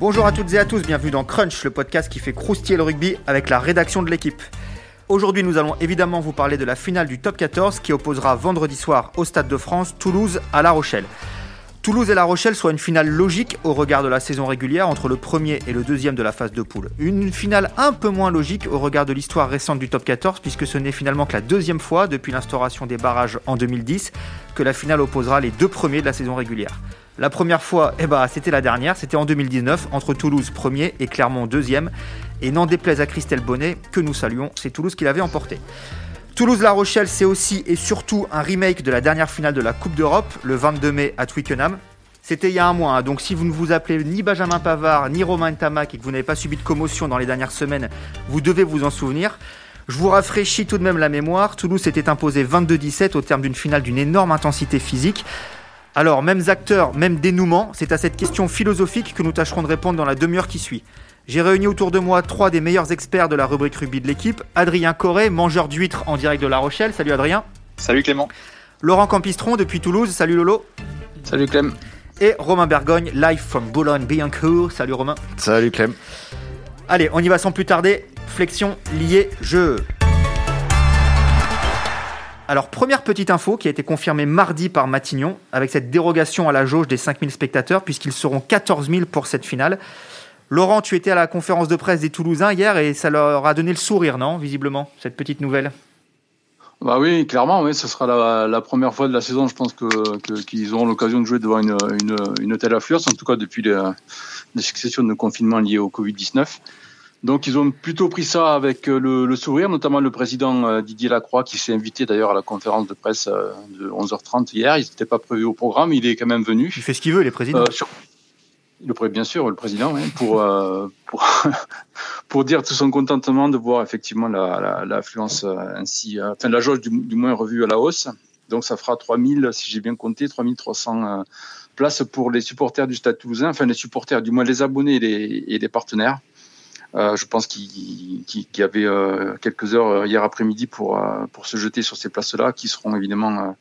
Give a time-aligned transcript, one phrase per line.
[0.00, 2.82] Bonjour à toutes et à tous, bienvenue dans Crunch, le podcast qui fait croustiller le
[2.84, 4.40] rugby avec la rédaction de l'équipe.
[5.10, 8.76] Aujourd'hui, nous allons évidemment vous parler de la finale du top 14 qui opposera vendredi
[8.76, 11.04] soir au Stade de France Toulouse à La Rochelle.
[11.82, 15.06] Toulouse et La Rochelle soit une finale logique au regard de la saison régulière entre
[15.06, 16.88] le premier et le deuxième de la phase de poule.
[16.98, 20.66] Une finale un peu moins logique au regard de l'histoire récente du top 14 puisque
[20.66, 24.12] ce n'est finalement que la deuxième fois depuis l'instauration des barrages en 2010
[24.54, 26.80] que la finale opposera les deux premiers de la saison régulière.
[27.18, 31.06] La première fois, eh ben, c'était la dernière, c'était en 2019 entre Toulouse premier et
[31.06, 31.90] Clermont deuxième.
[32.40, 35.58] Et n'en déplaise à Christelle Bonnet, que nous saluons, c'est Toulouse qui l'avait emporté.
[36.34, 39.94] Toulouse-La Rochelle, c'est aussi et surtout un remake de la dernière finale de la Coupe
[39.94, 41.76] d'Europe, le 22 mai à Twickenham.
[42.22, 44.58] C'était il y a un mois, hein, donc si vous ne vous appelez ni Benjamin
[44.58, 47.50] Pavard, ni Romain Tamac et que vous n'avez pas subi de commotion dans les dernières
[47.50, 47.88] semaines,
[48.28, 49.38] vous devez vous en souvenir.
[49.88, 51.56] Je vous rafraîchis tout de même la mémoire.
[51.56, 55.24] Toulouse s'était imposé 22-17 au terme d'une finale d'une énorme intensité physique.
[56.00, 59.98] Alors, mêmes acteurs, même dénouement, c'est à cette question philosophique que nous tâcherons de répondre
[59.98, 60.82] dans la demi-heure qui suit.
[61.28, 64.42] J'ai réuni autour de moi trois des meilleurs experts de la rubrique rugby de l'équipe.
[64.54, 66.94] Adrien Corré, mangeur d'huîtres en direct de La Rochelle.
[66.94, 67.44] Salut Adrien.
[67.76, 68.28] Salut Clément.
[68.80, 70.08] Laurent Campistron depuis Toulouse.
[70.08, 70.64] Salut Lolo.
[71.22, 71.74] Salut Clem.
[72.22, 74.72] Et Romain Bergogne, live from Boulogne-Billancourt.
[74.72, 75.16] Salut Romain.
[75.36, 75.92] Salut Clem.
[76.88, 78.06] Allez, on y va sans plus tarder.
[78.26, 79.76] Flexion, lié, jeu.
[82.50, 86.52] Alors, première petite info qui a été confirmée mardi par Matignon, avec cette dérogation à
[86.52, 89.78] la jauge des 5000 spectateurs, puisqu'ils seront 14 000 pour cette finale.
[90.48, 93.54] Laurent, tu étais à la conférence de presse des Toulousains hier et ça leur a
[93.54, 95.70] donné le sourire, non Visiblement, cette petite nouvelle?
[96.80, 100.40] Bah oui, clairement, oui, ce sera la, première fois de la saison, je pense que
[100.40, 103.62] qu'ils auront l'occasion de jouer devant une, une, une, telle affluence, en tout cas depuis
[103.62, 103.80] les,
[104.56, 106.58] les successions de confinements liés au Covid-19.
[107.22, 111.10] Donc ils ont plutôt pris ça avec euh, le, sourire, notamment le président euh, Didier
[111.10, 114.78] Lacroix qui s'est invité d'ailleurs à la conférence de presse euh, de 11h30 hier.
[114.78, 116.72] Il n'était pas prévu au programme, il est quand même venu.
[116.74, 117.64] Il fait ce qu'il veut, les présidents.
[118.86, 120.42] le, bien sûr, le président, pour,
[121.06, 121.24] pour,
[122.28, 126.88] pour, dire tout son contentement de voir effectivement l'affluence la, ainsi, enfin la jauge du,
[126.88, 128.08] du, moins revue à la hausse.
[128.48, 131.24] Donc ça fera 3000, si j'ai bien compté, 3300
[131.76, 135.00] places pour les supporters du Stade Toulousain, enfin les supporters, du moins les abonnés et
[135.00, 136.18] les, et les partenaires.
[136.94, 138.24] Euh, je pense qu'il
[138.56, 141.00] y avait euh, quelques heures euh, hier après-midi pour,
[141.32, 143.56] pour se jeter sur ces places-là, qui seront évidemment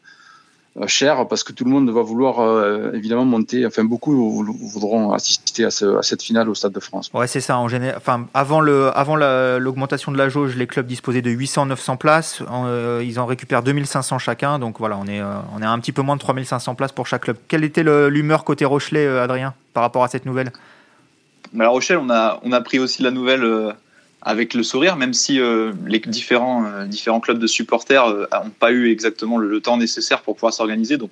[0.85, 3.65] chères parce que tout le monde va vouloir évidemment monter.
[3.65, 7.09] Enfin, beaucoup voudront assister à, ce, à, cette finale au Stade de France.
[7.13, 7.57] Ouais, c'est ça.
[7.57, 11.97] En général, enfin, avant le, avant l'augmentation de la jauge, les clubs disposaient de 800-900
[11.97, 12.41] places.
[13.03, 14.57] ils en récupèrent 2500 chacun.
[14.57, 17.07] Donc voilà, on est, on est à un petit peu moins de 3500 places pour
[17.07, 17.37] chaque club.
[17.47, 20.51] Quelle était l'humeur côté Rochelet, Adrien, par rapport à cette nouvelle?
[21.53, 23.71] La Rochelle, on a, on a pris aussi la nouvelle euh,
[24.21, 28.71] avec le sourire, même si euh, les différents, euh, différents clubs de supporters n'ont pas
[28.71, 30.97] eu exactement le, temps nécessaire pour pouvoir s'organiser.
[30.97, 31.11] Donc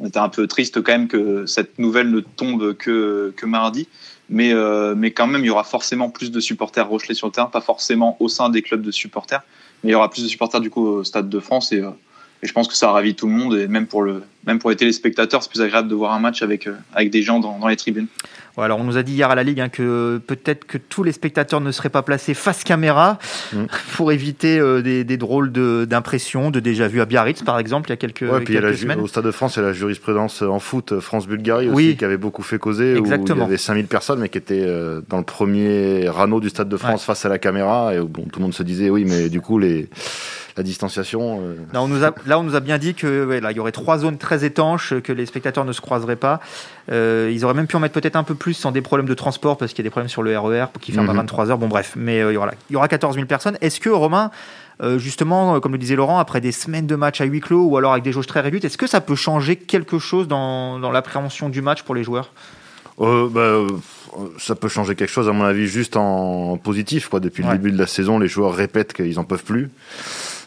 [0.00, 3.88] on, était un peu triste quand même que cette nouvelle ne tombe que, que mardi.
[4.30, 4.54] Mais,
[4.96, 7.60] mais quand même, il y aura forcément plus de supporters Rochelet sur le terrain, pas
[7.60, 9.42] forcément au sein des clubs de supporters,
[9.82, 11.72] mais il y aura plus de supporters du coup au Stade de France.
[11.72, 14.58] Et, et je pense que ça ravit tout le monde, et même pour, le, même
[14.58, 17.58] pour les téléspectateurs, c'est plus agréable de voir un match avec, avec des gens dans,
[17.58, 18.06] dans les tribunes
[18.62, 21.12] alors on nous a dit hier à la Ligue hein, que peut-être que tous les
[21.12, 23.18] spectateurs ne seraient pas placés face caméra
[23.52, 23.64] mm.
[23.96, 27.94] pour éviter euh, des, drôles d'impressions, de, déjà vu à Biarritz par exemple il y
[27.94, 29.00] a quelques, ouais, puis semaines.
[29.00, 32.16] Au Stade de France, il y a la jurisprudence en foot France-Bulgarie aussi qui avait
[32.16, 33.36] beaucoup fait causer, Exactement.
[33.36, 36.48] où il y avait 5000 personnes mais qui étaient euh, dans le premier ranneau du
[36.48, 38.90] Stade de France face à la caméra et où bon, tout le monde se disait
[38.90, 39.88] oui mais du coup les
[40.56, 41.40] la distanciation.
[41.42, 41.54] Euh.
[41.72, 43.72] Là, on nous a, là, on nous a bien dit que là, il y aurait
[43.72, 46.40] trois zones très étanches, que les spectateurs ne se croiseraient pas.
[46.90, 49.14] Euh, ils auraient même pu en mettre peut-être un peu plus sans des problèmes de
[49.14, 51.50] transport, parce qu'il y a des problèmes sur le RER qui ferme à 23h.
[51.50, 51.56] Mhm.
[51.56, 53.58] Bon, bref, mais euh, il, y aura, il y aura 14 000 personnes.
[53.60, 54.30] Est-ce que, Romain,
[54.96, 57.92] justement, comme le disait Laurent, après des semaines de match à huis clos ou alors
[57.92, 61.48] avec des jauges très réduites, est-ce que ça peut changer quelque chose dans, dans l'appréhension
[61.48, 62.32] du match pour les joueurs?
[62.98, 63.66] Bah,
[64.38, 67.72] ça peut changer quelque chose à mon avis juste en positif quoi depuis le début
[67.72, 69.70] de la saison les joueurs répètent qu'ils en peuvent plus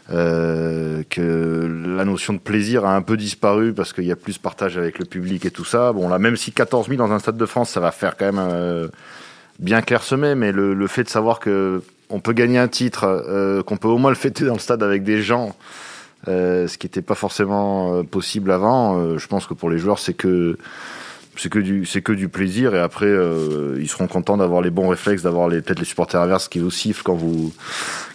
[0.10, 4.38] euh, que la notion de plaisir a un peu disparu parce qu'il y a plus
[4.38, 5.92] partage avec le public et tout ça.
[5.92, 8.26] Bon, là, même si 14 000 dans un stade de France, ça va faire quand
[8.26, 8.88] même euh,
[9.60, 13.64] bien clairsemé, mais le, le, fait de savoir que on peut gagner un titre, euh,
[13.64, 15.56] qu'on peut au moins le fêter dans le stade avec des gens,
[16.26, 20.58] ce qui n'était pas forcément possible avant, je pense que pour les joueurs, c'est que
[21.40, 24.70] c'est que du c'est que du plaisir et après euh, ils seront contents d'avoir les
[24.70, 27.54] bons réflexes d'avoir les peut-être les supporters adverses qui vous sifflent quand vous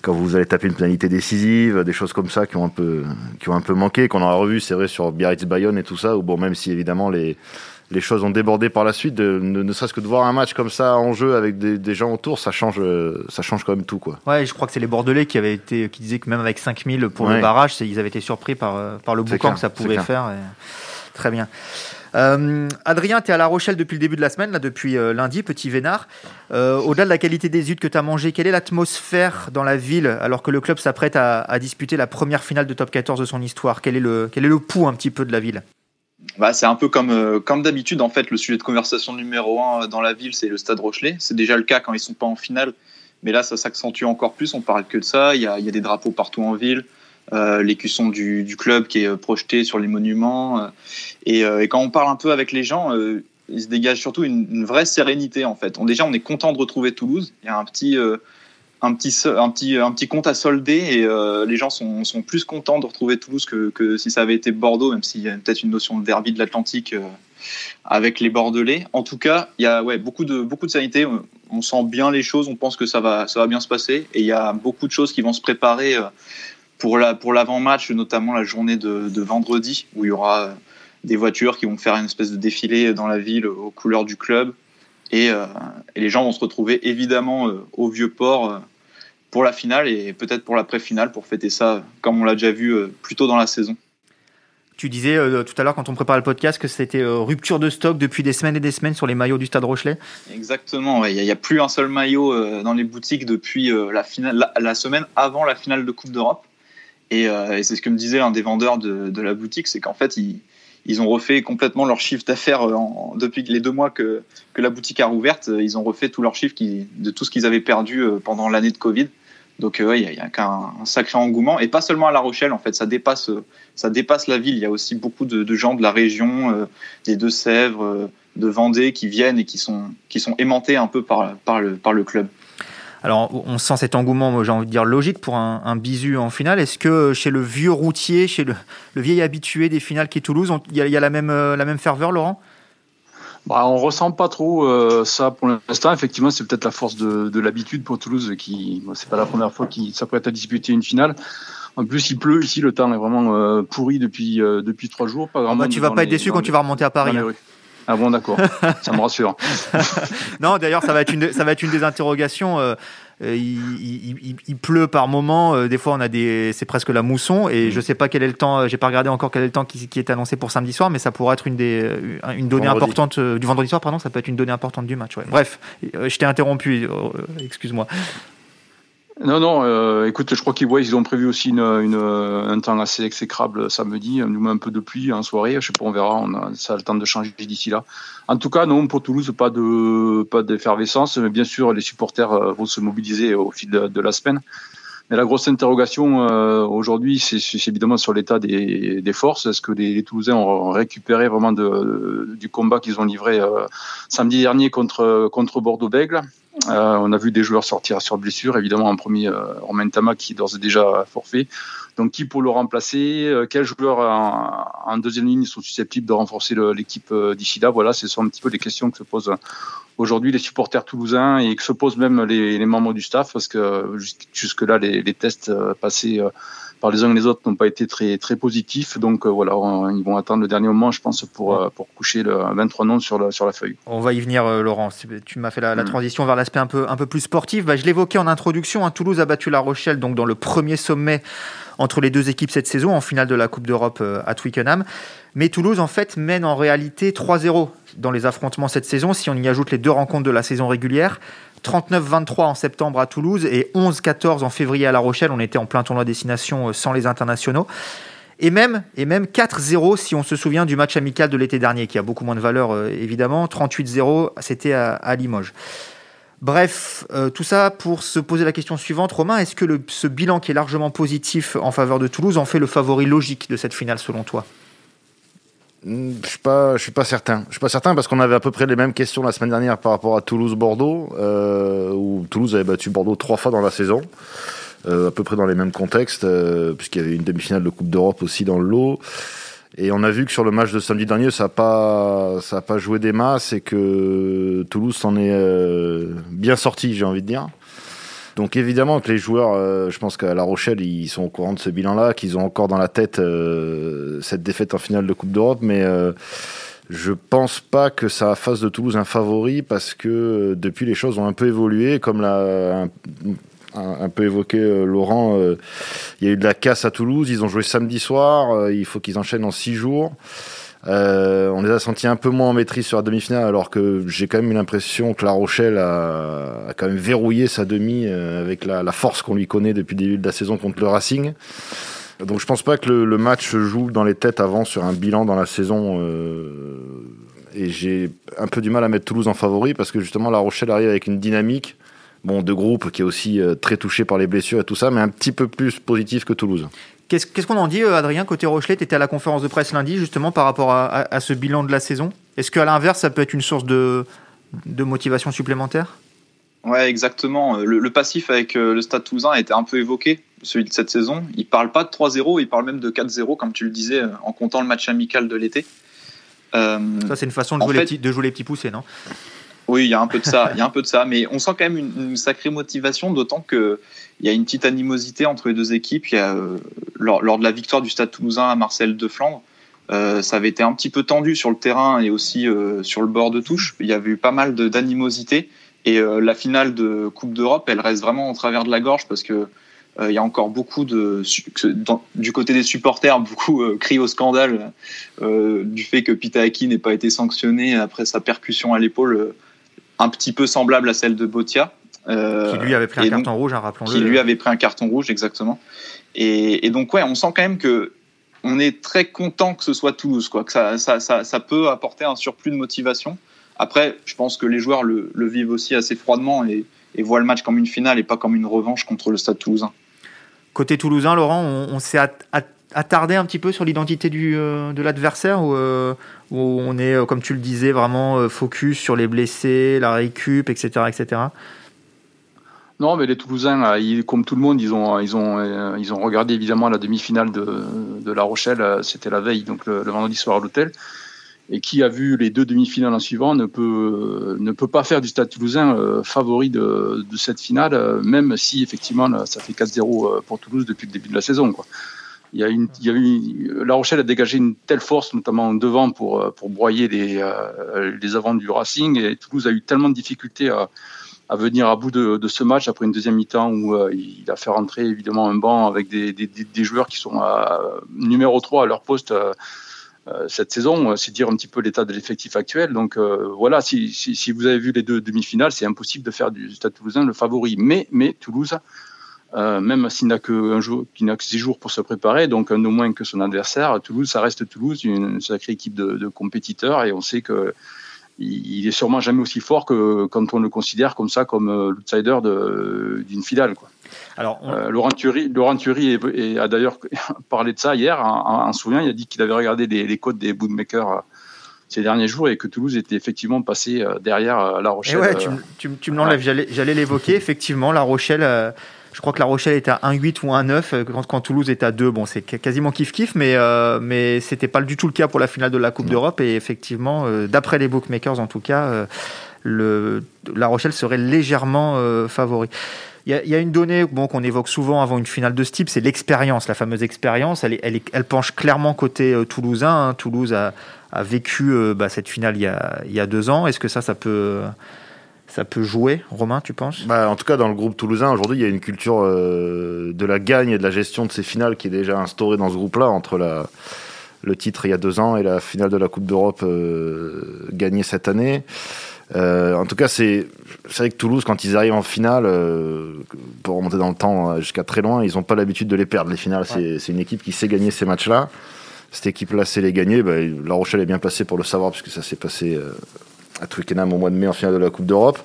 [0.02, 3.04] quand vous allez taper une pénalité décisive des choses comme ça qui ont un peu
[3.40, 5.96] qui ont un peu manqué qu'on aura revu c'est vrai sur Biarritz Bayonne et tout
[5.96, 7.36] ça ou bon même si évidemment les
[7.90, 10.54] les choses ont débordé par la suite, de, ne, serait-ce que de voir un match
[10.54, 12.80] comme ça en jeu avec des, des, gens autour, ça change,
[13.28, 13.98] ça change quand même tout.
[13.98, 14.18] Quoi.
[14.26, 16.58] Ouais, je crois que c'est les Bordelais qui, avaient été, qui disaient que même avec
[16.58, 19.98] 5000 pour le barrage, ils avaient été surpris par, par le boucan que ça pouvait
[19.98, 20.30] faire.
[20.30, 20.62] Et...
[21.12, 21.48] Très bien.
[22.14, 24.96] Euh, Adrien, tu es à La Rochelle depuis le début de la semaine, là, depuis
[24.96, 26.08] euh, lundi, petit vénard.
[26.52, 29.64] Euh, au-delà de la qualité des huttes que tu as mangé, quelle est l'atmosphère dans
[29.64, 33.20] la ville alors que le club s'apprête à, disputer la première finale de top 14
[33.20, 33.80] de son histoire?
[33.80, 35.62] Quel est, le, quel est le pouls un petit peu de la ville?
[36.38, 39.88] Bah, c'est un peu comme, comme d'habitude, en fait, le sujet de conversation numéro un
[39.88, 41.16] dans la ville, c'est le Stade Rochelet.
[41.18, 42.72] C'est déjà le cas quand ils sont pas en finale,
[43.22, 44.54] mais là, ça s'accentue encore plus.
[44.54, 45.34] On parle que de ça.
[45.34, 46.84] Il y a, il y a des drapeaux partout en ville.
[47.32, 50.60] Euh, l'écusson du, club qui est euh, projeté sur les monuments.
[50.60, 50.66] Euh,
[51.24, 52.90] et, et, quand on parle un peu avec les gens,
[53.48, 55.78] il se dégage surtout une, vraie sérénité en fait.
[55.82, 57.32] Déjà, on est content de retrouver Toulouse.
[57.42, 57.96] Il y a un petit,
[58.82, 62.86] un petit, un petit, compte à solder et les gens sont, sont, plus contents de
[62.86, 65.70] retrouver Toulouse que, que si ça avait été Bordeaux, même s'il y a peut-être une
[65.70, 66.94] notion de derby de l'Atlantique
[67.84, 68.86] avec les Bordelais.
[68.92, 71.06] En tout cas, il y a ouais, beaucoup, de, beaucoup de sérénité.
[71.50, 74.08] On sent bien les choses, on pense que ça va, ça va bien se passer.
[74.12, 75.96] Et il y a beaucoup de choses qui vont se préparer
[76.82, 80.54] pour la pour l'avant-match, notamment la journée de, vendredi, où il y aura euh,
[81.04, 84.16] des voitures qui vont faire une espèce de défilé dans la ville aux couleurs du
[84.16, 84.52] club.
[85.12, 85.46] Et, euh,
[85.94, 88.60] les gens vont se retrouver évidemment euh, au vieux port
[89.30, 92.50] pour la finale et peut-être pour la pré-finale pour fêter ça comme on l'a déjà
[92.50, 93.76] vu plus tôt dans la saison.
[94.76, 97.96] Tu disais tout à l'heure quand on préparait le podcast que c'était rupture de stock
[97.96, 99.98] depuis des semaines et des semaines sur les maillots du Stade Rochelet.
[100.34, 104.74] Exactement, il n'y a, plus un seul maillot dans les boutiques depuis la, finale, la,
[104.74, 106.44] semaine avant la finale de Coupe d'Europe.
[107.12, 109.94] Euh, et, c'est ce que me disait un des vendeurs de, la boutique, c'est qu'en
[109.94, 112.76] fait, ils, ont refait complètement leur chiffre d'affaires euh,
[113.16, 114.22] depuis les deux mois que,
[114.56, 115.48] la boutique a rouverte.
[115.48, 118.70] Euh, ils ont refait tout leur chiffre de tout ce qu'ils avaient perdu pendant l'année
[118.70, 119.08] de Covid.
[119.58, 122.74] Donc il y a, un, sacré engouement et pas seulement à La Rochelle en fait,
[122.74, 123.30] ça dépasse
[123.76, 124.54] ça dépasse la ville.
[124.56, 126.66] Il y a aussi beaucoup de, gens de la région,
[127.04, 131.36] des Deux-Sèvres, de Vendée qui viennent et qui sont qui sont aimantés un peu par
[131.60, 132.28] le par le club.
[133.04, 136.60] Alors, on sent cet engouement, j'ai envie de dire, logique pour un, bisu en finale.
[136.60, 138.54] Est-ce que chez le vieux routier, chez le,
[138.94, 141.78] vieil habitué des finales qui est Toulouse, il y, a la même, euh, la même
[141.78, 142.40] ferveur, Laurent?
[143.46, 145.92] Bah, on ressent pas trop euh, ça pour l'instant.
[145.92, 149.66] Effectivement, c'est peut-être la force de, l'habitude pour Toulouse, qui c'est pas la première fois
[149.66, 151.16] qu'il s'apprête à disputer une finale.
[151.74, 155.28] En plus, il pleut ici, le temps est vraiment euh, pourri depuis depuis trois jours.
[155.28, 157.16] Pas ah bah, tu vas pas être déçu quand tu vas remonter à Paris.
[157.16, 157.32] Hein.
[157.86, 158.38] Ah bon, d'accord.
[158.82, 159.36] ça me rassure.
[160.40, 162.58] non, d'ailleurs, ça va être une, ça va être une des interrogations.
[162.58, 162.74] Euh,
[163.22, 165.54] euh, il, pleut par moment.
[165.54, 167.48] Euh, des fois, on a des, c'est presque la mousson.
[167.48, 168.66] Et je sais pas quel est le temps.
[168.68, 170.98] J'ai pas regardé encore quel est le temps qui, est annoncé pour samedi soir, mais
[170.98, 171.90] ça pourrait être une des,
[172.36, 173.80] une donnée importante du vendredi soir.
[173.80, 175.16] Pardon, ça peut être une donnée importante du match.
[175.28, 175.58] Bref,
[175.92, 176.88] je t'ai interrompu.
[177.40, 177.86] Excuse-moi.
[179.24, 182.80] Non, non, euh, écoute, je crois qu'ils ils ont prévu aussi une, une, un temps
[182.80, 185.92] assez exécrable samedi, nous met un peu de pluie en soirée, je sais pas, on
[185.92, 187.84] verra, ça a le temps de changer d'ici là.
[188.26, 192.32] En tout cas, non, pour Toulouse, pas de pas d'effervescence, mais bien sûr, les supporters
[192.32, 194.40] euh, vont se mobiliser au fil de, la semaine.
[195.08, 199.46] Mais la grosse interrogation euh, aujourd'hui, c'est évidemment sur l'état des, des, forces.
[199.46, 203.66] Est-ce que les, Toulousains ont récupéré vraiment du combat qu'ils ont livré euh,
[204.08, 206.22] samedi dernier contre, contre Bordeaux-Bègle
[206.68, 210.14] euh, on a vu des joueurs sortir sur blessure, évidemment en premier euh, Romain Tama
[210.14, 211.48] qui est d'ores et déjà forfait.
[211.96, 216.54] Donc qui pour le remplacer euh, Quels joueurs en, deuxième ligne sont susceptibles de renforcer
[216.74, 217.70] l'équipe d'ici là?
[217.70, 219.32] Voilà, ce sont un petit peu les questions que se posent
[219.98, 223.96] aujourd'hui les supporters toulousains et que se posent même les, membres du staff parce que
[224.32, 226.22] jusque-là les, tests passés
[226.82, 228.98] par les uns et les autres n'ont pas été très très positifs.
[228.98, 229.52] Donc euh, voilà,
[229.94, 232.98] ils vont attendre le dernier moment, je pense, pour, euh, pour coucher le 23 noms
[232.98, 233.76] sur la, sur la feuille.
[233.86, 234.88] On va y venir, euh, Laurent.
[235.24, 235.84] Tu m'as fait la, mm.
[235.84, 237.64] transition vers l'aspect un peu, un peu plus sportif.
[237.64, 240.76] Bah, je l'évoquais en introduction, hein, Toulouse a battu La Rochelle donc dans le premier
[240.76, 241.22] sommet
[241.78, 244.84] entre les deux équipes cette saison en finale de la Coupe d'Europe à Twickenham.
[245.34, 249.34] Mais Toulouse, en fait, mène en réalité 3-0 dans les affrontements cette saison, si on
[249.34, 251.20] y ajoute les deux rencontres de la saison régulière.
[251.62, 255.30] 39-23 en septembre à Toulouse et 11-14 en février à La Rochelle.
[255.30, 257.66] On était en plein tournoi destination euh, sans les internationaux.
[258.38, 261.86] Et même, et même 4-0 si on se souvient du match amical de l'été dernier,
[261.86, 263.46] qui a beaucoup moins de valeur euh, évidemment.
[263.46, 265.52] 38-0, c'était à, Limoges.
[266.40, 269.12] Bref, euh, tout ça pour se poser la question suivante.
[269.12, 272.58] Romain, est-ce que ce bilan qui est largement positif en faveur de Toulouse en fait
[272.58, 274.44] le favori logique de cette finale selon toi?
[275.84, 277.44] Je suis pas, je suis pas certain.
[277.48, 279.50] Je suis pas certain parce qu'on avait à peu près les mêmes questions la semaine
[279.50, 283.70] dernière par rapport à Toulouse-Bordeaux, euh, où Toulouse avait battu Bordeaux trois fois dans la
[283.70, 284.00] saison,
[284.86, 287.70] euh, à peu près dans les mêmes contextes, euh, puisqu'il y avait une demi-finale de
[287.70, 289.00] Coupe d'Europe aussi dans le lot.
[289.76, 292.58] Et on a vu que sur le match de samedi dernier, ça a pas, ça
[292.58, 295.34] a pas joué des masses et que Toulouse s'en est
[296.30, 297.48] bien sorti, j'ai envie de dire.
[298.36, 301.52] Donc évidemment que les joueurs, euh, je pense qu'à La Rochelle, ils sont au courant
[301.52, 305.12] de ce bilan-là, qu'ils ont encore dans la tête euh, cette défaite en finale de
[305.12, 306.12] Coupe d'Europe, mais euh,
[306.88, 311.18] je pense pas que ça fasse de Toulouse un favori parce que depuis les choses
[311.18, 312.88] ont un peu évolué, comme l'a
[313.74, 315.38] un, peu évoqué Laurent.
[316.20, 318.84] il y a eu de la casse à Toulouse, ils ont joué samedi soir, il
[318.84, 320.12] faut qu'ils enchaînent en six jours.
[320.88, 324.04] Euh, on les a sentis un peu moins en maîtrise sur la demi-finale, alors que
[324.08, 328.64] j'ai quand même eu l'impression que La Rochelle a, quand même verrouillé sa demi avec
[328.64, 331.32] la, force qu'on lui connaît depuis le début de la saison contre le Racing.
[332.24, 334.92] Donc je pense pas que le, match se joue dans les têtes avant sur un
[334.92, 336.00] bilan dans la saison.
[337.54, 340.38] et j'ai un peu du mal à mettre Toulouse en favori parce que justement La
[340.38, 341.76] Rochelle arrive avec une dynamique
[342.24, 345.00] bon, de groupe qui est aussi très touché par les blessures et tout ça, mais
[345.00, 346.68] un petit peu plus positif que Toulouse.
[347.18, 348.76] Qu'est-ce qu'on en dit, euh, Adrien, côté Rochelet?
[348.76, 351.70] Tu étais à la conférence de presse lundi, justement, par rapport à, ce bilan de
[351.70, 352.10] la saison.
[352.38, 354.06] Est-ce qu'à l'inverse, ça peut être une source de,
[354.78, 355.98] motivation supplémentaire?
[356.64, 357.58] Ouais, exactement.
[357.58, 360.88] Le, passif avec euh, le Stade Toulousain a été un peu évoqué, celui de cette
[360.88, 361.22] saison.
[361.36, 364.08] Il parle pas de 3-0, il parle même de 4-0, comme tu le disais, euh,
[364.22, 365.66] en comptant le match amical de l'été.
[366.54, 366.80] ça,
[367.14, 368.84] c'est une façon de jouer, les petits, de jouer les petits poussés, non?
[369.72, 371.06] Oui, il y a un peu de ça, il y a un peu de ça,
[371.06, 373.78] mais on sent quand même une, sacrée motivation, d'autant qu'il
[374.20, 376.08] y a une petite animosité entre les deux équipes.
[376.12, 376.58] Il euh,
[376.96, 379.40] lors, de la victoire du Stade Toulousain à Marcel de Flandre,
[379.90, 383.00] euh, ça avait été un petit peu tendu sur le terrain et aussi euh, sur
[383.00, 383.74] le bord de touche.
[383.80, 385.48] Il y avait eu pas mal d'animosité
[385.86, 389.22] et la finale de Coupe d'Europe, elle reste vraiment au travers de la gorge parce
[389.22, 389.48] que
[390.00, 391.22] il y a encore beaucoup de
[392.14, 394.70] du côté des supporters beaucoup crient au scandale
[395.20, 399.34] du fait que Pitaaki n'ait pas été sanctionné après sa percussion à l'épaule
[400.02, 401.72] un petit peu semblable à celle de Botia.
[402.08, 403.92] Euh, qui lui avait pris un carton rouge, hein, rappelons-le.
[403.92, 405.60] Qui lui avait pris un carton rouge, exactement.
[406.14, 407.92] Et, donc, ouais, on sent quand même que
[408.44, 412.04] on est très content que ce soit Toulouse, quoi, que ça, ça, ça, peut apporter
[412.04, 413.16] un surplus de motivation.
[413.56, 416.64] Après, je pense que les joueurs le, vivent aussi assez froidement et,
[416.98, 419.70] voient le match comme une finale et pas comme une revanche contre le Stade Toulousain.
[420.52, 421.98] Côté toulousain, Laurent, on, s'est
[422.74, 425.94] attardé un petit peu sur l'identité euh, de l'adversaire ou, euh,
[426.30, 430.48] où on est, euh, comme tu le disais, vraiment focus sur les blessés, la récup,
[430.48, 430.86] etc.
[430.88, 431.20] etc.
[432.80, 436.34] Non, mais les Toulousains, comme tout le monde, ils ont, ils ont, ils ont regardé
[436.34, 437.64] évidemment la demi-finale de,
[438.00, 440.72] de, La Rochelle, c'était la veille, donc le, vendredi soir à l'hôtel.
[441.50, 445.00] Et qui a vu les deux demi-finales en suivant ne peut, ne peut pas faire
[445.00, 450.40] du Stade toulousain favori de, de, cette finale, même si effectivement ça fait 4-0 pour
[450.40, 451.52] Toulouse depuis le début de la saison.
[451.52, 451.66] Quoi
[452.32, 458.16] La Rochelle a dégagé une telle force, notamment devant, pour, euh, broyer les, euh, les
[458.16, 458.98] avants du Racing.
[458.98, 460.68] Et Toulouse a eu tellement de difficultés à,
[461.36, 464.50] venir à bout de, ce match après une deuxième mi-temps où euh, il a fait
[464.50, 467.22] rentrer évidemment un banc avec des, joueurs qui sont
[467.90, 469.14] numéro 3 à leur poste.
[470.28, 472.74] cette saison, c'est dire un petit peu l'état de l'effectif actuel.
[472.74, 476.74] Donc voilà, si, vous avez vu les deux demi-finales, c'est impossible de faire du Stade
[476.74, 477.56] Toulousain le favori.
[477.58, 477.86] Mais
[478.20, 478.58] Toulouse
[479.34, 482.28] euh, même s'il n'a que un jour, qu'il n'a que six jours pour se préparer,
[482.28, 483.80] donc un au moins que son adversaire.
[483.80, 487.54] Toulouse, ça reste Toulouse, une sacrée équipe de, de compétiteurs, et on sait que
[488.18, 491.70] il est sûrement jamais aussi fort que quand on le considère comme ça, comme euh,
[491.70, 492.18] l'outsider
[493.08, 493.54] d'une finale.
[493.54, 493.70] Quoi.
[494.16, 495.98] Alors, euh, Laurent Thury, Laurent Thury
[496.38, 496.78] a d'ailleurs
[497.30, 498.04] parlé de ça hier.
[498.04, 501.04] En, en, souvenant, il a dit qu'il avait regardé les, les codes des bookmakers
[501.68, 505.00] ces derniers jours et que Toulouse était effectivement passé derrière La Rochelle.
[505.00, 505.14] ouais,
[505.56, 507.14] tu, tu, me l'enlèves, j'allais l'évoquer.
[507.14, 508.52] Effectivement, La Rochelle
[508.92, 511.62] je crois que La Rochelle était à 1,8 ou 1,9 euh, quand, quand, Toulouse est
[511.62, 511.90] à 2.
[511.90, 515.26] Bon, c'est quasiment kiff-kiff, mais, euh, mais c'était pas du tout le cas pour la
[515.26, 516.20] finale de la Coupe d'Europe.
[516.20, 518.86] Et effectivement, euh, d'après les bookmakers en tout cas, euh,
[519.42, 522.48] le, La Rochelle serait légèrement favori.
[523.06, 525.68] Il y, a une donnée bon, qu'on évoque souvent avant une finale de ce type,
[525.68, 527.42] c'est l'expérience, la fameuse expérience.
[527.42, 529.88] Elle, elle, elle, penche clairement côté toulousain.
[529.88, 529.94] Hein.
[529.94, 530.52] Toulouse a,
[530.92, 533.48] a vécu bah, cette finale il y, a, il y a deux ans.
[533.48, 534.42] Est-ce que ça, ça peut
[535.28, 536.84] ça peut jouer, Romain, tu penses?
[536.86, 539.92] Bah, En tout cas, dans le groupe toulousain, aujourd'hui, il y a une culture euh,
[539.94, 542.50] de la gagne et de la gestion de ces finales qui est déjà instaurée dans
[542.50, 543.46] ce groupe-là, entre la,
[544.22, 547.48] le titre il y a deux ans et la finale de la Coupe d'Europe euh,
[547.50, 548.42] gagnée cette année.
[549.16, 550.26] Euh, en tout cas, c'est
[550.68, 552.24] vrai que Toulouse, quand ils arrivent en finale,
[553.42, 556.10] pour remonter dans le temps jusqu'à très loin, ils n'ont pas l'habitude de les perdre.
[556.10, 558.28] Les finales, c'est une équipe qui sait gagner ces matchs-là.
[558.90, 560.02] Cette équipe-là sait les gagner.
[560.02, 562.58] Bah, la Rochelle est bien placée pour le savoir, puisque ça s'est passé
[563.42, 565.18] à Twickenham au mois de mai en finale de la Coupe d'Europe.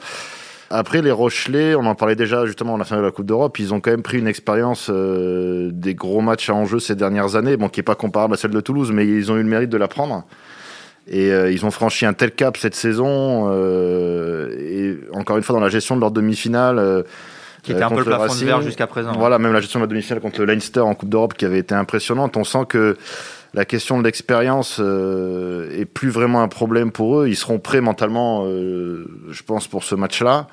[0.69, 3.57] Après, les Rochelais, on en parlait déjà justement en la finale de la Coupe d'Europe,
[3.59, 7.35] ils ont quand même pris une expérience euh, des gros matchs à enjeu ces dernières
[7.35, 9.49] années, bon, qui n'est pas comparable à celle de Toulouse, mais ils ont eu le
[9.49, 10.25] mérite de la prendre.
[11.09, 15.55] Et euh, ils ont franchi un tel cap cette saison, euh, et encore une fois
[15.55, 17.05] dans la gestion de leur demi-finale.
[17.63, 19.13] qui était un peu le plafond de verre jusqu'à présent.
[19.17, 21.59] Voilà, même la gestion de la demi-finale contre le Leinster en Coupe d'Europe qui avait
[21.59, 22.35] été impressionnante.
[22.35, 22.97] On sent que
[23.57, 27.27] la question de l'expérience euh, est plus vraiment un problème pour eux.
[27.27, 30.45] Ils seront prêts mentalement, euh, je pense, pour ce match-là.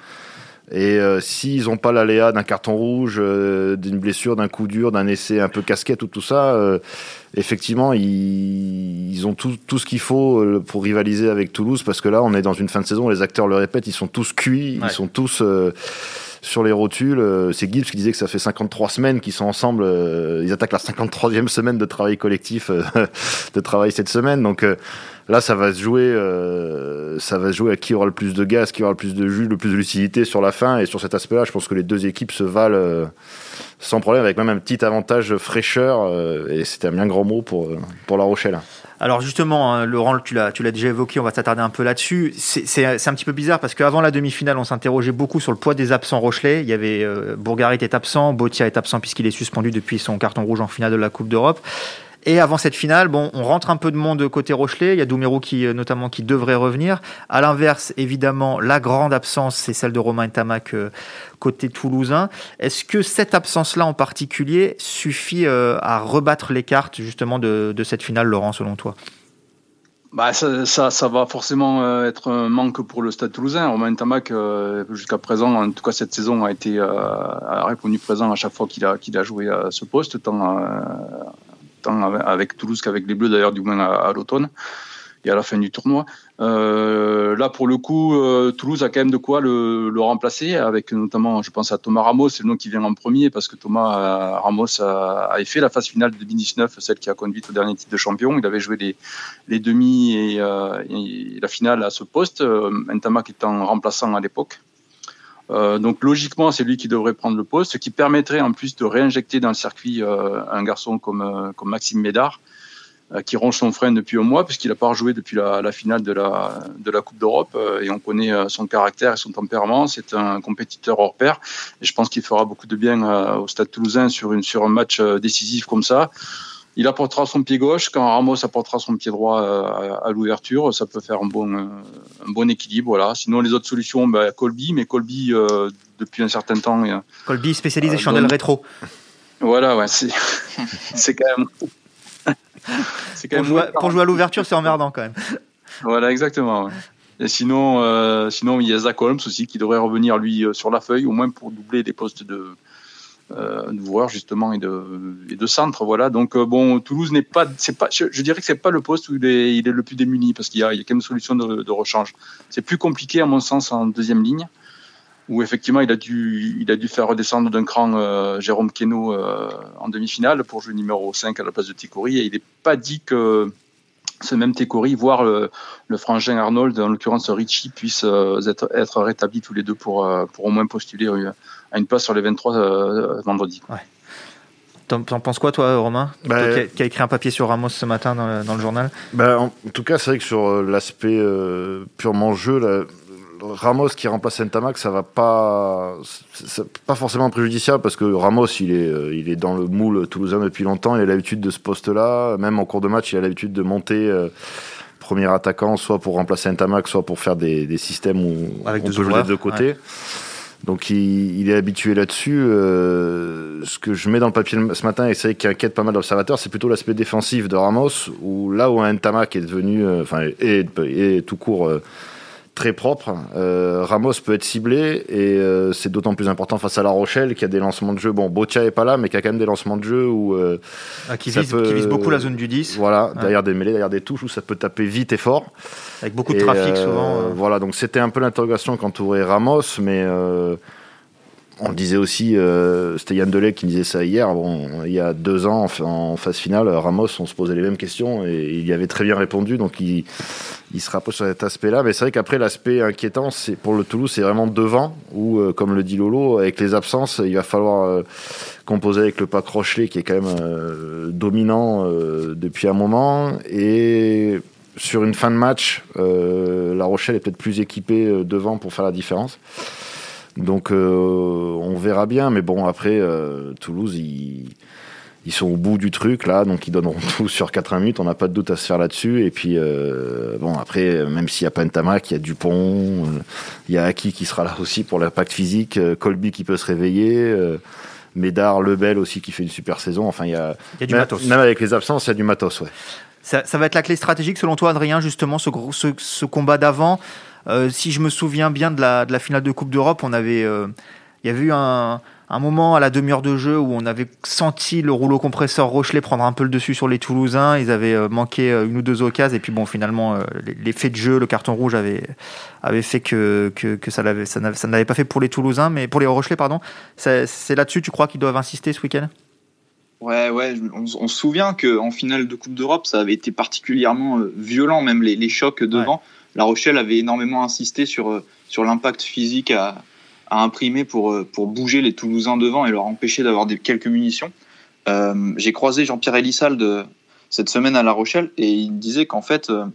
[0.73, 5.07] Et euh, s'ils n'ont pas l'aléa d'un carton rouge, d'une blessure, d'un coup dur, d'un
[5.07, 6.59] essai un peu casquette ou tout ça,
[7.37, 12.23] effectivement, ils, ont tout, tout ce qu'il faut pour rivaliser avec Toulouse parce que là,
[12.23, 14.81] on est dans une fin de saison, les acteurs le répètent, ils sont tous cuits,
[14.83, 15.43] ils sont tous
[16.45, 17.51] sur les rotules.
[17.53, 19.85] c'est Gibbs qui disait que ça fait 53 semaines qu'ils sont ensemble.
[20.43, 22.71] ils attaquent la 53e semaine de travail collectif,
[23.55, 24.43] de travail cette semaine.
[24.43, 24.65] Donc
[25.29, 26.13] là, ça va se jouer,
[27.19, 29.15] ça va se jouer à qui aura le plus de gaz, qui aura le plus
[29.15, 30.79] de jus, le plus de lucidité sur la fin.
[30.79, 33.09] Et sur cet aspect-là, je pense que les deux équipes se valent
[33.79, 36.13] sans problème, avec même un petit avantage fraîcheur.
[36.51, 37.71] et c'était un bien grand mot pour,
[38.07, 38.59] pour La Rochelle.
[39.01, 42.33] Alors justement, hein, Laurent, tu l'as, déjà évoqué, on va s'attarder un peu là-dessus.
[42.37, 45.75] C'est, un petit peu bizarre parce qu'avant la demi-finale, on s'interrogeait beaucoup sur le poids
[45.75, 46.63] des absents Rochelet.
[46.63, 50.19] Il y avait euh, Bourgarit est absent, Botia est absent puisqu'il est suspendu depuis son
[50.19, 51.61] carton rouge en finale de la Coupe d'Europe.
[52.27, 54.95] Et avant cette finale, bon, on rentre un peu de monde côté Rochelet.
[54.95, 57.03] Il y a Doumerou qui, euh, notamment, qui devrait revenir.
[57.29, 60.91] À l'inverse, évidemment, la grande absence, c'est celle de Romain Tamac euh,
[61.39, 62.31] côté toulousain.
[62.59, 68.03] Est-ce que cette absence-là en particulier suffit euh, à rebattre les cartes justement de, cette
[68.03, 68.95] finale, Laurent, selon toi?
[70.13, 73.69] Bah, ça, ça, va forcément être un manque pour le Stade Toulousain.
[73.69, 74.33] Romain Tamac,
[74.91, 78.69] jusqu'à présent, en tout cas cette saison, a été a répondu présent à chaque fois
[78.69, 80.57] qu'il a qu'il a joué à ce poste, tant
[81.87, 84.49] avec Toulouse qu'avec les Bleus d'ailleurs du moins à, l'automne
[85.25, 86.05] et à la fin du tournoi.
[86.41, 90.93] Euh, là, pour le coup, euh, Toulouse a quand même de quoi le, remplacer, avec
[90.93, 93.57] notamment, je pense à Thomas Ramos, c'est le nom qui vient en premier, parce que
[93.57, 97.53] Thomas euh, Ramos a, fait la phase finale de 2019, celle qui a conduit au
[97.53, 98.37] dernier titre de champion.
[98.39, 98.77] Il avait joué
[99.49, 102.45] les, demi et, la finale à ce poste,
[102.93, 104.61] Entama qui étant remplaçant à l'époque.
[105.51, 108.77] Euh, donc logiquement, c'est lui qui devrait prendre le poste, ce qui permettrait en plus
[108.77, 112.41] de réinjecter dans le circuit euh, un garçon comme, euh, comme Maxime Médard,
[113.27, 116.03] qui ronge son frein depuis un mois, puisqu'il n'a pas rejoué depuis la, la, finale
[116.03, 119.87] de la, de la Coupe d'Europe, et on connaît son caractère et son tempérament.
[119.87, 121.39] C'est un compétiteur hors pair,
[121.81, 124.69] et je pense qu'il fera beaucoup de bien au Stade Toulousain sur, une, sur un
[124.69, 126.11] match décisif comme ça
[126.77, 127.89] il apportera son pied gauche.
[127.91, 131.67] Quand Ramos apportera son pied droit euh, à, l'ouverture, ça peut faire un bon, euh,
[132.27, 132.89] un bon équilibre.
[132.89, 133.15] Voilà.
[133.15, 136.83] Sinon, les autres solutions, bah, Colby, mais Colby, euh, depuis un certain temps.
[137.27, 138.63] Colby spécialisé chandelle rétro.
[139.41, 140.09] Voilà, ouais, c'est,
[140.95, 141.47] c'est quand même.
[143.15, 145.15] c'est quand pour, même jouer, pour, jouer, à l'ouverture, c'est emmerdant quand même.
[145.83, 146.71] Voilà, exactement.
[147.21, 150.81] Et sinon, sinon, il y a Zach Holmes aussi qui devrait revenir lui sur la
[150.81, 152.57] feuille, au moins pour doubler des postes de,
[153.31, 155.85] euh, joueurs justement et de, centre.
[155.85, 156.11] Voilà.
[156.11, 159.09] Donc euh, bon, Toulouse n'est pas, c'est pas, je, dirais que c'est pas le poste
[159.09, 161.71] où il est, le plus démuni parce qu'il y a, quand même une solution de,
[161.71, 162.13] rechange.
[162.51, 164.47] C'est plus compliqué à mon sens en deuxième ligne
[165.31, 169.17] où effectivement il a dû, faire redescendre d'un cran euh, Jérôme Queneau
[169.79, 172.77] en demi-finale pour jouer numéro 5 à la place de Tikori et il n'est pas
[172.77, 173.51] dit que
[174.21, 175.51] ce même Tekori, voire le,
[175.89, 180.45] le, frangin Arnold, en l'occurrence Richie, puisse être, être rétablis tous les deux pour, pour
[180.45, 181.09] au moins postuler
[181.75, 183.61] à une place sur les 23 euh, vendredi.
[183.69, 183.77] Ouais.
[184.87, 186.13] T'en penses quoi, toi, Romain?
[186.27, 188.91] Bah, qui, a, écrit un papier sur Ramos ce matin dans le, journal?
[189.15, 192.87] Bah, En tout cas, c'est vrai que sur euh, l'aspect euh, purement jeu,
[193.53, 195.95] Ramos qui remplace Ntamak, ça va pas,
[196.87, 200.65] pas forcément préjudiciable parce que Ramos, il est, il est dans le moule toulousain depuis
[200.65, 200.97] longtemps.
[200.97, 202.37] Il a l'habitude de ce poste-là.
[202.39, 204.11] Même en cours de match, il a l'habitude de monter.
[204.99, 208.93] premier attaquant, soit pour remplacer Ntamak, soit pour faire des, systèmes où Avec on peut
[208.93, 209.77] jouer des deux côtés.
[210.65, 212.39] Donc il, est habitué là-dessus.
[212.39, 215.75] Euh, ce que je mets dans le papier ce matin, et c'est vrai qui inquiète
[215.75, 217.91] pas mal d'observateurs, c'est plutôt l'aspect défensif de Ramos,
[218.23, 221.83] où là où un Tamac est devenu, euh, enfin, est, tout court euh,
[222.55, 225.41] très propre, Ramos peut être ciblé, et
[225.73, 228.13] c'est d'autant plus important face à La Rochelle, qui a des lancements de jeu.
[228.13, 230.37] Bon, Botia est pas là, mais qui a quand même des lancements de jeu où.
[231.09, 231.53] Ah, qui, vise,
[231.89, 232.77] beaucoup la zone du 10.
[232.79, 235.47] Voilà, derrière des mêlées, derrière des touches, où ça peut taper vite et fort.
[236.03, 237.17] Avec beaucoup de trafic euh, souvent.
[237.17, 237.33] Euh.
[237.35, 240.05] Voilà, donc c'était un peu l'interrogation quand on Ramos, mais
[241.61, 242.37] euh, on disait aussi,
[242.99, 244.29] c'était Yann Delay qui disait ça hier,
[244.85, 248.27] il y a deux ans en, phase finale, Ramos, on se posait les mêmes questions
[248.27, 250.05] et il y avait très bien répondu, donc il,
[250.79, 251.83] se rapproche sur cet aspect-là.
[251.83, 253.29] Mais c'est vrai qu'après, l'aspect inquiétant,
[253.63, 257.35] pour le Toulouse, c'est vraiment devant, où, comme le dit Lolo, avec les absences, il
[257.35, 258.03] va falloir
[258.65, 261.89] composer avec le pack Rochelet qui est quand même dominant
[262.35, 264.41] depuis un moment et
[264.77, 268.73] sur une fin de match, euh, La Rochelle est peut-être plus équipée euh, devant pour
[268.73, 269.39] faire la différence.
[270.37, 273.01] Donc euh, on verra bien, mais bon après
[273.61, 278.01] Toulouse ils, sont au bout du truc là, donc ils donneront tout sur 80 minutes,
[278.01, 279.25] on n'a pas de doute à se faire là-dessus.
[279.25, 279.57] Et puis
[280.41, 283.05] bon après même s'il y a Pentamac, il y a Dupont,
[283.69, 286.67] il y a Aki qui sera là aussi pour l'impact physique, Colby qui peut se
[286.67, 287.35] réveiller.
[288.17, 290.07] Médard, Lebel aussi qui fait une super saison.
[290.07, 291.25] Enfin, il y a, il y a du matos.
[291.25, 292.69] Même avec les absences, il y a du matos, ouais.
[293.25, 295.49] Ça, va être la clé stratégique selon toi, Adrien, justement, ce,
[295.97, 297.01] ce, combat d'avant.
[297.47, 300.13] Euh, si je me souviens bien de la, de la finale de Coupe d'Europe, on
[300.13, 300.67] avait, euh,
[301.23, 304.09] il y avait eu un, un moment à la demi-heure de jeu où on avait
[304.23, 307.59] senti le rouleau compresseur Rochelet prendre un peu le dessus sur les Toulousains.
[307.59, 310.19] Ils avaient euh, manqué une ou deux occasions et puis bon, finalement,
[310.65, 312.03] l'effet de jeu, le carton rouge avait,
[312.63, 316.07] avait fait que, que, que ça n'avait pas fait pour les Toulousains, mais pour les
[316.07, 316.61] Rochelais, pardon.
[316.97, 319.09] C'est là-dessus, tu crois qu'ils doivent insister ce week-end?
[320.01, 324.83] Ouais, ouais, on, se souvient qu'en finale de Coupe d'Europe, ça avait été particulièrement violent,
[324.83, 326.03] même les, les chocs devant.
[326.35, 329.83] La Rochelle avait énormément insisté sur, sur l'impact physique à,
[330.29, 334.33] à imprimer pour, euh, pour bouger les Toulousains devant et leur empêcher d'avoir quelques munitions.
[334.89, 336.87] Euh, j'ai croisé Jean-Pierre Elissalde
[337.31, 339.67] cette semaine à La Rochelle et il disait qu'en fait, euh,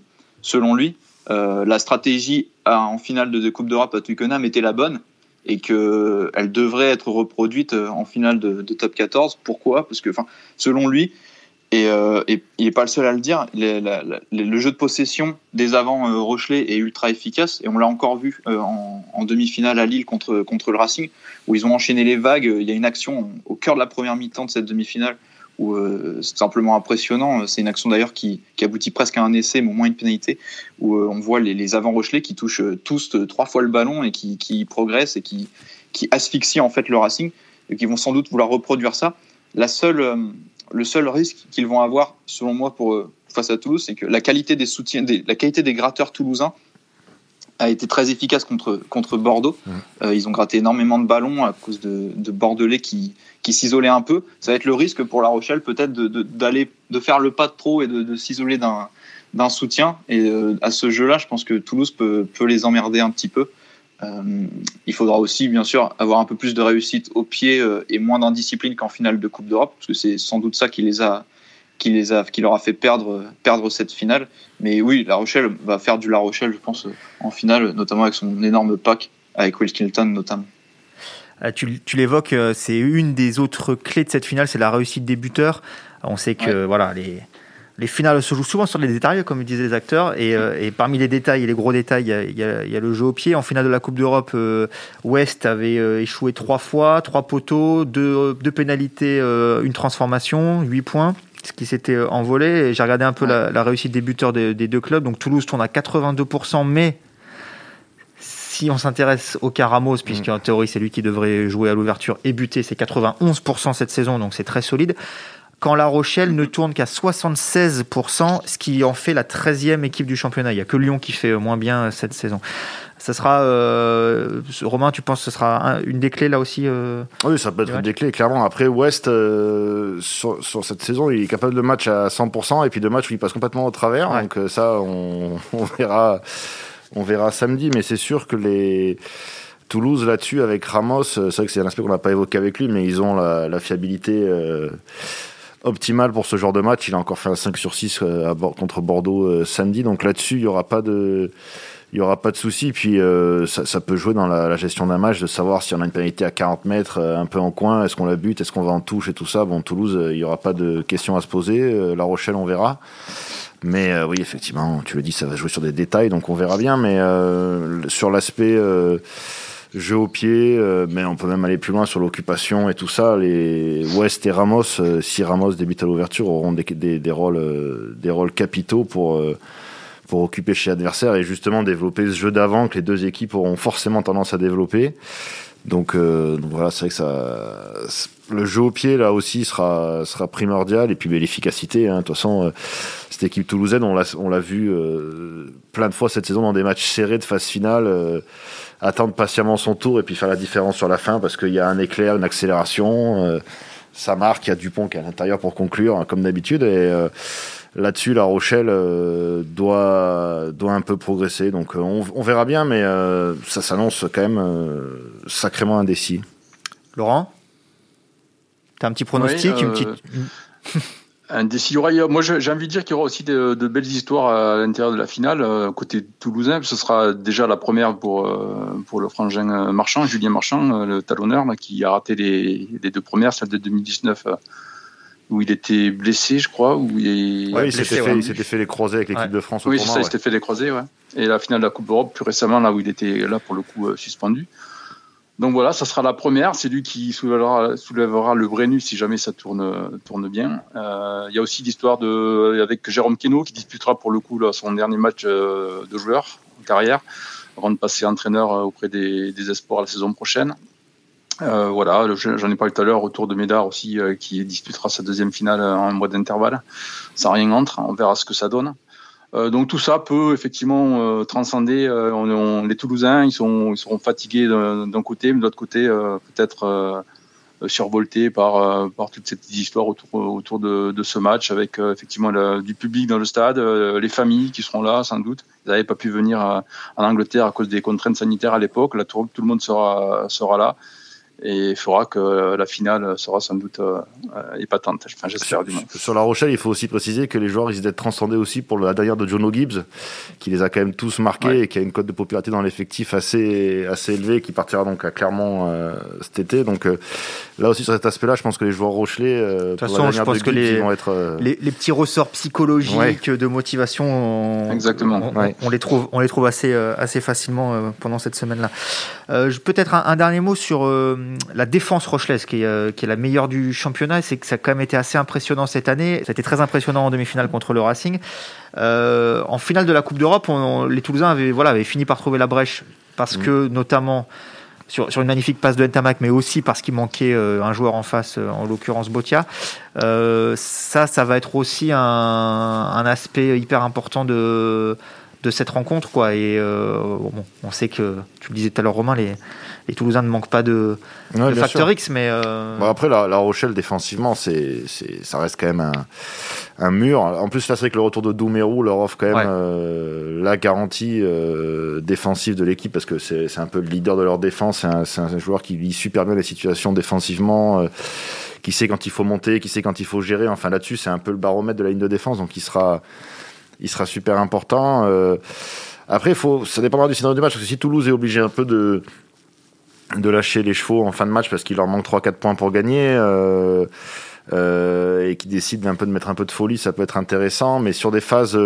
[0.41, 0.95] selon lui,
[1.31, 4.99] la stratégie en finale de, Coupe d'Europe à Twickenham était la bonne
[5.45, 9.37] et qu'elle devrait être reproduite en finale de, de top 14.
[9.43, 9.87] Pourquoi?
[9.87, 10.09] Parce que,
[10.57, 11.13] selon lui,
[11.73, 13.45] euh, et, il n'est pas le seul à le dire.
[13.53, 17.61] le jeu de possession des avants euh, Rochelet est ultra efficace.
[17.63, 21.09] Et on l'a encore vu euh, en, demi-finale à Lille contre, contre le Racing,
[21.47, 22.51] où ils ont enchaîné les vagues.
[22.59, 25.17] Il y a une action au cœur de la première mi-temps de cette demi-finale
[25.59, 25.75] où
[26.21, 27.45] c'est simplement impressionnant.
[27.45, 30.39] C'est une action d'ailleurs qui, aboutit presque à un essai, mais au moins une pénalité,
[30.79, 34.37] où on voit les, avants Rochelet qui touchent tous trois fois le ballon et qui,
[34.37, 35.49] qui progressent et qui,
[35.91, 37.31] qui asphyxient en fait le Racing,
[37.69, 39.17] et qui vont sans doute vouloir reproduire ça.
[39.53, 40.31] La seule
[40.71, 44.05] le seul risque qu'ils vont avoir, selon moi, pour, euh, face à Toulouse, c'est que
[44.05, 46.53] la qualité des soutiens, la qualité des gratteurs toulousains
[47.59, 49.57] a été très efficace contre, contre Bordeaux.
[49.65, 49.71] Mmh.
[50.03, 54.01] Euh, ils ont gratté énormément de ballons à cause de, Bordelais qui, qui s'isolaient un
[54.01, 54.23] peu.
[54.39, 57.53] Ça va être le risque pour La Rochelle, peut-être, d'aller de, faire le pas de
[57.55, 59.97] trop et de, s'isoler d'un soutien.
[60.07, 63.27] Et euh, à ce jeu-là, je pense que Toulouse peut, peut les emmerder un petit
[63.27, 63.49] peu.
[64.03, 64.45] Euh,
[64.85, 67.99] il faudra aussi, bien sûr, avoir un peu plus de réussite au pied euh, et
[67.99, 71.01] moins d'indiscipline qu'en finale de Coupe d'Europe, parce que c'est sans doute ça qui les
[71.01, 71.25] a,
[71.77, 74.27] qui les a, qui leur a fait perdre, perdre cette finale.
[74.61, 76.87] Mais oui, La Rochelle va faire du La Rochelle, je pense,
[77.19, 80.45] en finale, notamment avec son énorme pack, avec Will Kilton notamment.
[81.43, 85.05] Euh, tu, tu l'évoques, c'est une des autres clés de cette finale, c'est la réussite
[85.05, 85.61] des buteurs.
[86.03, 87.21] On sait que voilà les
[87.79, 90.19] les finales se jouent souvent sur les détails, comme disaient les acteurs.
[90.19, 93.13] Et, euh, parmi les détails et les gros détails, il y, a, le jeu au
[93.13, 93.35] pied.
[93.35, 94.67] En finale de la Coupe d'Europe, euh,
[95.03, 101.53] West avait euh, échoué trois fois, trois poteaux, deux, pénalités, une transformation, huit points ce
[101.53, 102.73] qui s'était envolé.
[102.73, 105.03] J'ai regardé un peu la, réussite des buteurs des, deux clubs.
[105.03, 106.97] Donc Toulouse tourne à 82%, mais
[108.19, 110.41] si on s'intéresse au cas Ramos, puisqu'en mm.
[110.41, 114.33] théorie c'est lui qui devrait jouer à l'ouverture et buter, c'est 91% cette saison, donc
[114.33, 114.95] c'est très solide
[115.59, 120.15] quand La Rochelle ne tourne qu'à 76%, ce qui en fait la 13e équipe du
[120.15, 120.53] championnat.
[120.53, 122.39] Il n'y a que Lyon qui fait moins bien cette saison.
[122.97, 127.03] Ça sera, euh, Romain, tu penses que ce sera une des clés là aussi euh,
[127.23, 128.43] Oui, ça peut être une des clés, clairement.
[128.43, 132.81] Après, West, euh, sur, cette saison, il est capable de match à 100% et puis
[132.81, 134.09] de match où il passe complètement au travers.
[134.21, 135.37] Donc ça, on,
[135.77, 136.21] verra,
[136.93, 137.69] on verra samedi.
[137.73, 138.97] Mais c'est sûr que les...
[139.69, 142.57] Toulouse là-dessus avec Ramos, c'est vrai que c'est un aspect qu'on n'a pas évoqué avec
[142.57, 144.27] lui, mais ils ont la, la fiabilité
[145.63, 146.87] optimal pour ce genre de match.
[146.87, 149.83] Il a encore fait un 5 sur 6 euh, contre Bordeaux euh, samedi.
[149.83, 151.31] Donc là-dessus, il n'y aura pas de.
[151.91, 154.99] Il y aura pas de souci, puis euh, ça, peut jouer dans la, gestion d'un
[154.99, 157.83] match de savoir si on a une pénalité à 40 mètres, un peu en coin,
[157.83, 159.43] est-ce qu'on la bute, est-ce qu'on va en touche et tout ça?
[159.43, 161.95] Bon, Toulouse, il n'y aura pas de questions à se poser.
[161.95, 162.79] la Rochelle, on verra.
[163.63, 166.57] Mais oui, effectivement, tu le dis, ça va jouer sur des détails, donc on verra
[166.57, 166.77] bien.
[166.77, 166.99] Mais
[167.89, 168.55] sur l'aspect
[169.73, 172.87] jeu au pied, euh, mais on peut même aller plus loin sur l'occupation et tout
[172.87, 173.17] ça.
[173.17, 177.95] Les West et Ramos, euh, si Ramos débute à l'ouverture, auront des, des, rôles, euh,
[177.97, 179.21] des rôles capitaux pour,
[180.07, 183.55] pour occuper chez l'adversaire et justement développer ce jeu d'avant que les deux équipes auront
[183.55, 184.95] forcément tendance à développer.
[185.65, 187.71] Donc, voilà, c'est vrai que ça,
[188.31, 191.87] le jeu au pied là aussi sera, sera primordial et puis ben, l'efficacité.
[191.87, 191.97] Hein.
[191.97, 192.51] De toute façon,
[193.09, 194.71] cette équipe toulousaine, on l'a, on l'a vu
[195.71, 198.21] plein de fois cette saison dans des matchs serrés de phase finale
[198.81, 201.59] attendre patiemment son tour et puis faire la différence sur la fin parce qu'il y
[201.59, 203.23] a un éclair, une accélération.
[203.23, 203.39] Euh,
[203.91, 206.63] ça marque, il y a Dupont qui est à l'intérieur pour conclure, hein, comme d'habitude.
[206.63, 207.09] Et euh,
[207.75, 211.51] là-dessus, La Rochelle euh, doit, doit un peu progresser.
[211.51, 212.83] Donc on, verra bien, mais
[213.45, 214.87] ça s'annonce quand même
[215.27, 216.21] sacrément indécis.
[216.95, 217.31] Laurent?
[218.79, 219.89] T'as un petit pronostic, une petite...
[221.31, 221.47] Un
[222.07, 224.97] Moi, j'ai envie de dire qu'il y aura aussi de, belles histoires à l'intérieur de
[224.97, 225.41] la finale.
[225.41, 230.07] Euh, côté toulousain, ce sera déjà la première pour, euh, pour le frangin euh, Marchand,
[230.07, 234.25] Julien Marchand, le talonneur, qui a raté les, les, deux premières, celle de 2019,
[235.29, 236.75] où il était blessé, je crois.
[236.75, 239.65] Où il, oui, il s'était fait, fait, les croisés avec l'équipe de France.
[239.65, 240.81] Oui, c'est ça, il s'était fait les croisés, ouais.
[241.15, 243.53] Et la finale de la Coupe d'Europe, plus récemment, là où il était, là, pour
[243.53, 244.47] le coup, suspendu.
[245.39, 246.53] Donc voilà, ça sera la première.
[246.53, 250.61] C'est lui qui soulèvera, le Brennus si jamais ça tourne, bien.
[250.75, 251.97] Euh, il y a aussi l'histoire
[252.61, 256.63] avec Jérôme Queneau qui disputera pour le coup son dernier match euh, de joueur en
[256.63, 256.99] carrière
[257.57, 260.55] avant de passer entraîneur euh, auprès des, des Espoirs la saison prochaine.
[261.39, 265.31] voilà, j'en ai parlé tout à l'heure autour de Médard aussi, qui disputera sa deuxième
[265.31, 266.61] finale en mois d'intervalle.
[267.15, 268.73] Ça rien entre, on verra ce que ça donne.
[269.33, 271.87] Donc tout ça peut effectivement transcender.
[272.67, 277.03] les Toulousains, ils sont, ils seront fatigués d'un côté, mais de l'autre côté, peut-être
[277.61, 281.77] euh, survolté par, euh, par toutes ces petites autour, autour de, de ce match, avec
[281.77, 285.43] euh, effectivement du public dans le stade, les familles qui seront là sans doute.
[285.65, 288.95] Ils n'avaient pas pu venir en Angleterre à cause des contraintes sanitaires à l'époque.
[288.95, 290.75] Là, tout, tout, le monde sera, sera là
[291.41, 294.01] et il faudra que la finale sera sans doute euh,
[294.57, 295.05] épatante.
[295.15, 295.83] Enfin, j'espère du moins.
[295.95, 298.77] Sur La Rochelle, il faut aussi préciser que les joueurs risquent d'être transcendés aussi pour
[298.77, 299.83] la dernière de Jono Gibbs,
[300.39, 302.61] qui les a quand même tous marqués et qui a une cote de popularité dans
[302.61, 306.63] l'effectif assez assez élevée, qui partira donc à Clermont euh, cet été.
[306.63, 306.99] Donc euh,
[307.57, 310.21] là aussi sur cet aspect-là, je pense que les joueurs rochelais, de toute façon, je
[310.21, 315.69] pense que les, vont être, les, les, petits ressorts psychologiques de motivation, on, exactement, on,
[315.69, 318.69] les trouve on les trouve assez assez facilement pendant cette semaine-là.
[319.63, 320.83] Peut-être un, un, dernier mot sur
[321.53, 324.55] la défense rochelaise, qui est, euh, qui est la meilleure du championnat, c'est que ça
[324.55, 326.21] a quand même été assez impressionnant cette année.
[326.25, 328.19] Ça a été très impressionnant en demi-finale contre le Racing.
[328.77, 330.47] Euh, en finale de la Coupe d'Europe,
[330.89, 332.83] les Toulousains avaient, voilà, avaient fini par trouver la brèche
[333.15, 333.41] parce mm.
[333.41, 334.27] que, notamment,
[334.87, 337.95] sur, sur, une magnifique passe de Ntamak, mais aussi parce qu'il manquait euh, un joueur
[337.95, 339.45] en face, en l'occurrence Botia.
[339.95, 344.97] ça, ça va être aussi un, un, aspect hyper important de,
[345.43, 346.09] de cette rencontre.
[346.11, 346.35] Quoi.
[346.35, 347.31] Et bon,
[347.63, 349.35] on sait que, tu le disais tout à l'heure, Romain, les,
[349.89, 350.97] les Toulousains ne manquent pas de,
[351.55, 354.83] facteur X, mais euh, bon, après la, Rochelle défensivement, c'est,
[355.23, 356.05] ça reste quand même un,
[356.77, 357.21] un mur.
[357.21, 360.43] En plus, là, c'est vrai que le retour de Doumerou leur offre quand même euh,
[360.43, 364.37] la garantie euh, défensive de l'équipe parce que c'est, un peu le leader de leur
[364.37, 364.85] défense.
[365.05, 367.87] C'est un, joueur qui lit super bien les situations défensivement.
[368.61, 370.47] qui sait quand il faut monter, qui sait quand il faut gérer.
[370.47, 373.01] Enfin là-dessus, c'est un peu le baromètre de la ligne de défense, donc il sera,
[373.79, 375.07] il sera super important.
[376.07, 378.49] après, faut, ça dépendra du scénario du match, parce que si Toulouse est obligé un
[378.49, 379.03] peu de,
[380.15, 382.71] de lâcher les chevaux en fin de match parce qu'il leur manque 3-4 points pour
[382.71, 383.85] gagner euh,
[384.53, 387.17] euh, et qui décide d'un peu de mettre un peu de folie, ça peut être
[387.17, 387.79] intéressant.
[387.79, 388.57] Mais sur des phases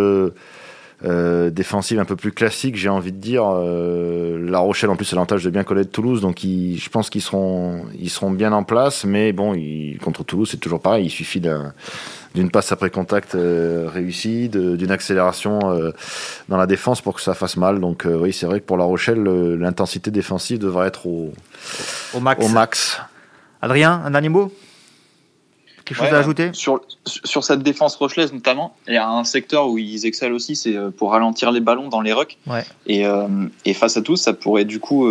[1.05, 5.05] euh, défensives un peu plus classiques, j'ai envie de dire, euh, La Rochelle en plus
[5.05, 8.63] c'est l'avantage de bien connaître Toulouse, donc je pense qu'ils seront, ils seront bien en
[8.63, 9.03] place.
[9.03, 9.53] Mais bon,
[10.01, 11.73] contre Toulouse c'est toujours pareil, il suffit d'un
[12.35, 15.59] d'une passe après contact euh, réussie, d'une accélération
[16.49, 17.79] dans la défense pour que ça fasse mal.
[17.79, 21.31] Donc oui, c'est vrai que pour La Rochelle, l'intensité défensive devrait être au,
[22.15, 22.43] au, max.
[22.43, 23.01] au max.
[23.61, 24.51] Adrien, un dernier mot?
[25.85, 26.49] Quelque chose à ajouter?
[26.53, 30.55] sur, sur cette défense rochelaise notamment, il y a un secteur où ils excellent aussi,
[30.55, 32.37] c'est pour ralentir les ballons dans les rucks.
[32.47, 32.63] Ouais.
[32.87, 33.03] Et,
[33.65, 35.09] et, face à tous, ça pourrait du coup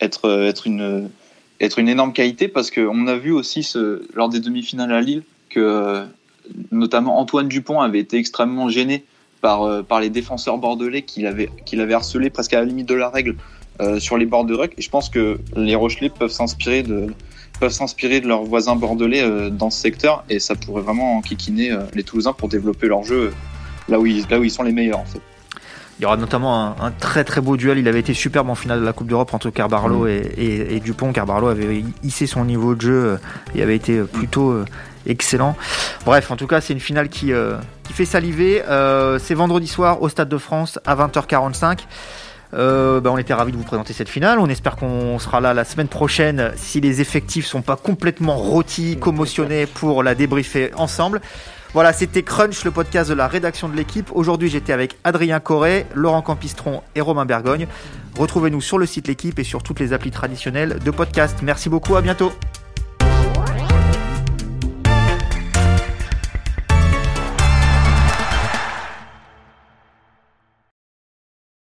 [0.00, 1.10] être, être, une,
[1.60, 5.24] être une énorme qualité parce qu'on a vu aussi ce, lors des demi-finales à Lille
[5.48, 6.06] que
[6.70, 9.04] notamment Antoine Dupont avait été extrêmement gêné
[9.40, 12.88] par, euh, par les défenseurs bordelais qu'il avait, qu'il avait harcelé presque à la limite
[12.88, 13.36] de la règle
[13.80, 14.74] euh, sur les bords de ruck.
[14.76, 17.06] Et je pense que les Rochelais peuvent s'inspirer de,
[17.58, 21.76] peuvent s'inspirer de leurs voisins bordelais euh, dans ce secteur et ça pourrait vraiment enquiquiner
[21.94, 23.32] les Toulousains pour développer leur jeu
[23.88, 25.20] là où ils, là où ils sont les meilleurs en fait.
[25.98, 27.78] Il y aura notamment un, très très beau duel.
[27.78, 30.08] Il avait été superbe en finale de la Coupe d'Europe entre Carbarlo mm.
[30.36, 31.12] et, et, Dupont.
[31.12, 33.18] Carbarlo avait hissé son niveau de jeu
[33.56, 34.62] et avait été plutôt
[35.08, 35.56] excellent.
[36.04, 38.62] Bref, en tout cas, c'est une finale qui, euh, qui fait saliver.
[38.68, 41.80] Euh, c'est vendredi soir au Stade de France à 20h45.
[42.54, 44.38] Euh, bah, on était ravis de vous présenter cette finale.
[44.38, 48.96] On espère qu'on sera là la semaine prochaine si les effectifs sont pas complètement rôtis,
[48.98, 51.20] commotionnés pour la débriefer ensemble.
[51.74, 54.08] Voilà, c'était Crunch, le podcast de la rédaction de l'équipe.
[54.12, 57.66] Aujourd'hui, j'étais avec Adrien Corré, Laurent Campistron et Romain Bergogne.
[58.16, 61.38] Retrouvez-nous sur le site L'équipe et sur toutes les applis traditionnelles de podcast.
[61.42, 62.32] Merci beaucoup, à bientôt.